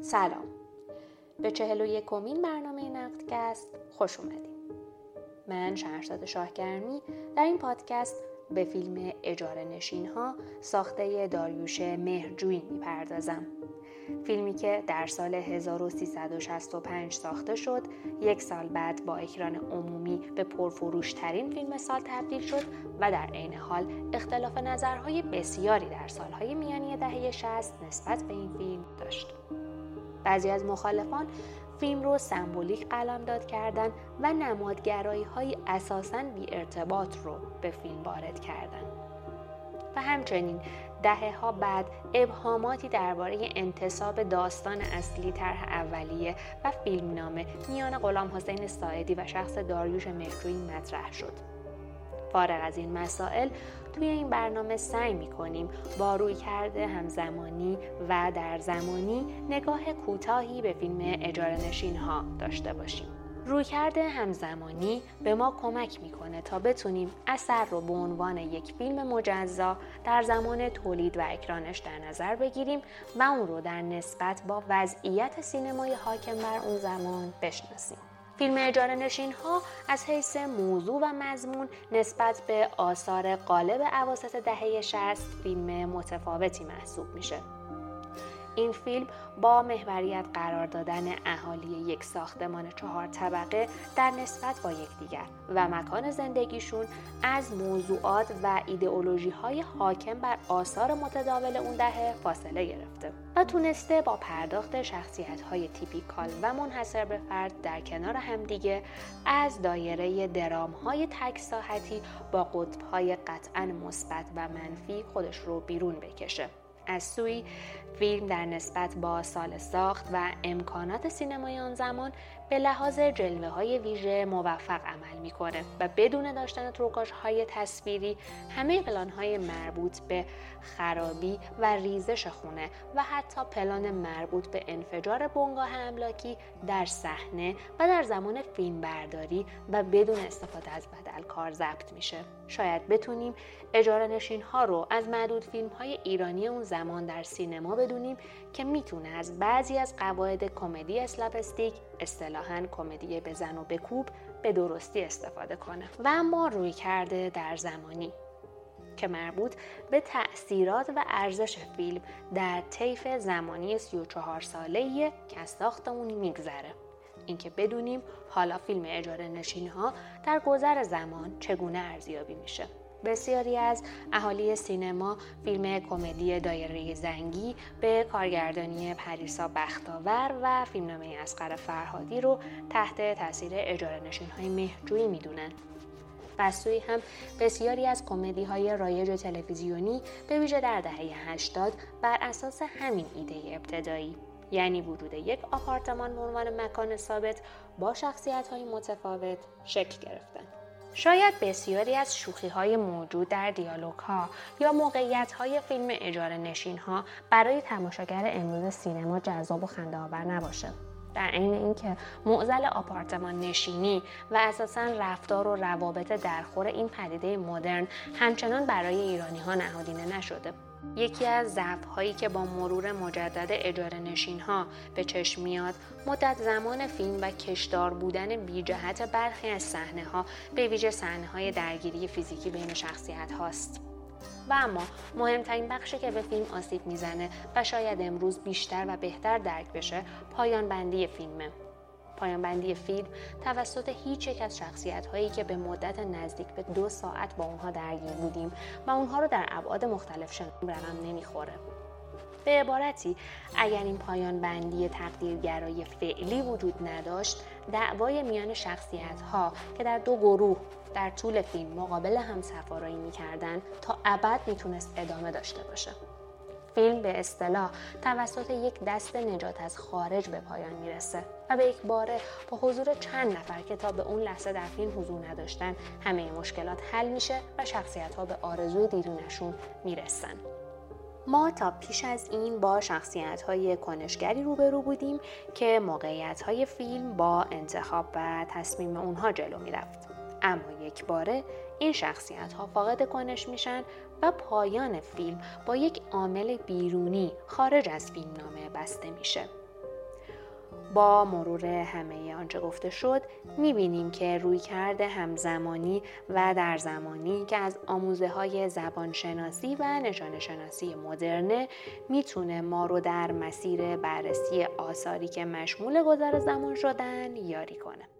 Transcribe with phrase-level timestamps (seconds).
[0.00, 0.44] سلام.
[1.38, 4.54] به چهل و یکمین برنامه نقدکست خوش اومدیم
[5.48, 7.02] من شهرزاد شاهگرمی
[7.36, 13.46] در این پادکست به فیلم اجاره نشین ها ساخته داریوش مهرجویی می‌پردازم.
[14.24, 17.82] فیلمی که در سال 1365 ساخته شد
[18.20, 22.62] یک سال بعد با اکران عمومی به پرفروشترین فیلم سال تبدیل شد
[23.00, 28.52] و در عین حال اختلاف نظرهای بسیاری در سالهای میانی دهه 60 نسبت به این
[28.52, 29.34] فیلم داشت.
[30.24, 31.26] بعضی از مخالفان
[31.80, 33.88] فیلم رو سمبولیک قلمداد کردن
[34.20, 38.82] و نمادگرایی های اساساً بی ارتباط رو به فیلم وارد کردن.
[39.96, 40.60] و همچنین
[41.02, 46.34] دهه ها بعد ابهاماتی درباره انتصاب داستان اصلی طرح اولیه
[46.64, 51.53] و فیلمنامه میان غلام حسین ساعدی و شخص داریوش مهرجویی مطرح شد.
[52.34, 53.48] فارغ از این مسائل
[53.92, 60.62] توی این برنامه سعی می کنیم با روی کرده همزمانی و در زمانی نگاه کوتاهی
[60.62, 63.06] به فیلم اجاره نشین ها داشته باشیم.
[63.46, 69.76] رویکرد همزمانی به ما کمک می‌کنه تا بتونیم اثر رو به عنوان یک فیلم مجزا
[70.04, 72.80] در زمان تولید و اکرانش در نظر بگیریم
[73.18, 78.13] و اون رو در نسبت با وضعیت سینمای حاکم بر اون زمان بشناسیم.
[78.38, 84.80] فیلم اجاره نشین ها از حیث موضوع و مضمون نسبت به آثار قالب عواسط دهه
[84.80, 84.96] 60
[85.42, 87.40] فیلم متفاوتی محسوب میشه.
[88.56, 89.06] این فیلم
[89.40, 95.24] با محوریت قرار دادن اهالی یک ساختمان چهار طبقه در نسبت با یکدیگر
[95.54, 96.86] و مکان زندگیشون
[97.22, 104.02] از موضوعات و ایدئولوژی های حاکم بر آثار متداول اون دهه فاصله گرفته و تونسته
[104.02, 108.82] با پرداخت شخصیت های تیپیکال و منحصر به فرد در کنار همدیگه
[109.26, 112.02] از دایره درام های تک ساحتی
[112.32, 116.48] با قطب های قطعا مثبت و منفی خودش رو بیرون بکشه.
[116.86, 117.44] از سوی
[117.98, 122.12] فیلم در نسبت با سال ساخت و امکانات سینمای آن زمان
[122.50, 128.16] به لحاظ جلوه های ویژه موفق عمل می‌کنه و بدون داشتن تروکاش های تصویری
[128.56, 130.24] همه پلان های مربوط به
[130.60, 137.88] خرابی و ریزش خونه و حتی پلان مربوط به انفجار بنگاه املاکی در صحنه و
[137.88, 142.18] در زمان فیلم برداری و بدون استفاده از بدل کار ضبط میشه.
[142.48, 143.34] شاید بتونیم
[143.74, 148.16] اجاره نشین ها رو از معدود فیلم های ایرانی اون زمان در سینما بدونیم
[148.52, 154.06] که می‌تونه از بعضی از قواعد کمدی اسلاپستیک اصطلاحا کمدی بزن و بکوب
[154.42, 155.84] به درستی استفاده کنه.
[155.98, 158.12] و اما روی کرده در زمانی
[158.96, 159.54] که مربوط
[159.90, 162.02] به تأثیرات و ارزش فیلم
[162.34, 166.74] در طیف زمانی 34 ساله که از ساخت اون میگذره.
[167.26, 169.92] اینکه بدونیم حالا فیلم اجاره نشین ها
[170.26, 172.66] در گذر زمان چگونه ارزیابی میشه.
[173.04, 173.82] بسیاری از
[174.12, 182.38] اهالی سینما فیلم کمدی دایره زنگی به کارگردانی پریسا بختاور و فیلمنامه اسقر فرهادی رو
[182.70, 184.00] تحت تاثیر اجاره
[184.38, 185.50] های مهجویی می‌دونن
[186.38, 187.00] و سوی هم
[187.40, 191.72] بسیاری از کمدی های رایج تلویزیونی به ویژه در دهه 80
[192.02, 194.16] بر اساس همین ایده ابتدایی
[194.50, 197.40] یعنی وجود یک آپارتمان به عنوان مکان ثابت
[197.78, 200.63] با شخصیت های متفاوت شکل گرفتن.
[200.94, 204.28] شاید بسیاری از شوخی های موجود در دیالوگ ها
[204.60, 210.24] یا موقعیت های فیلم اجاره نشین ها برای تماشاگر امروز سینما جذاب و خنده آور
[210.24, 210.68] نباشه.
[211.14, 211.96] در عین اینکه
[212.26, 219.38] معزل آپارتمان نشینی و اساسا رفتار و روابط درخور این پدیده مدرن همچنان برای ایرانی
[219.38, 220.52] ها نهادینه نشده
[220.96, 225.74] یکی از ضعف هایی که با مرور مجدد اجاره نشین ها به چشم میاد
[226.06, 231.26] مدت زمان فیلم و کشدار بودن بی جهت برخی از صحنه ها به ویژه صحنه
[231.26, 233.80] های درگیری فیزیکی بین شخصیت هاست
[234.48, 234.82] و اما
[235.14, 240.04] مهمترین بخشی که به فیلم آسیب می‌زنه و شاید امروز بیشتر و بهتر درک بشه
[240.36, 241.50] پایان بندی فیلمه.
[242.16, 243.06] پایان بندی فیلم
[243.44, 247.70] توسط هیچ یک از شخصیت هایی که به مدت نزدیک به دو ساعت با اونها
[247.70, 248.52] درگیر بودیم
[248.86, 251.52] و اونها رو در ابعاد مختلف شنیدیم رقم نمی‌خوره.
[252.44, 253.16] به عبارتی
[253.56, 260.16] اگر این پایان بندی تقدیرگرای فعلی وجود نداشت دعوای میان شخصیت ها که در دو
[260.16, 260.56] گروه
[260.94, 265.90] در طول فیلم مقابل هم سفارایی می‌کردن تا ابد می‌تونست ادامه داشته باشه.
[266.74, 267.70] فیلم به اصطلاح
[268.02, 272.94] توسط یک دست نجات از خارج به پایان می‌رسه و به یک باره با حضور
[272.94, 277.40] چند نفر که تا به اون لحظه در فیلم حضور نداشتن همه مشکلات حل میشه
[277.58, 279.54] و شخصیت ها به آرزوی دیرونشون
[279.84, 280.34] می‌رسن.
[281.26, 285.20] ما تا پیش از این با شخصیت های کنشگری روبرو بودیم
[285.54, 290.03] که موقعیت های فیلم با انتخاب و تصمیم اونها جلو می‌رفت.
[290.44, 291.44] اما یک باره
[291.78, 293.82] این شخصیت ها فاقد کنش میشن
[294.22, 299.48] و پایان فیلم با یک عامل بیرونی خارج از فیلم نامه بسته میشه
[300.94, 303.22] با مرور همه آنچه گفته شد
[303.58, 310.38] می‌بینیم که روی کرده همزمانی و در زمانی که از آموزه های زبانشناسی و نشان
[310.38, 311.68] شناسی مدرنه
[312.08, 318.13] می‌تونه ما رو در مسیر بررسی آثاری که مشمول گذر زمان شدن یاری کنه.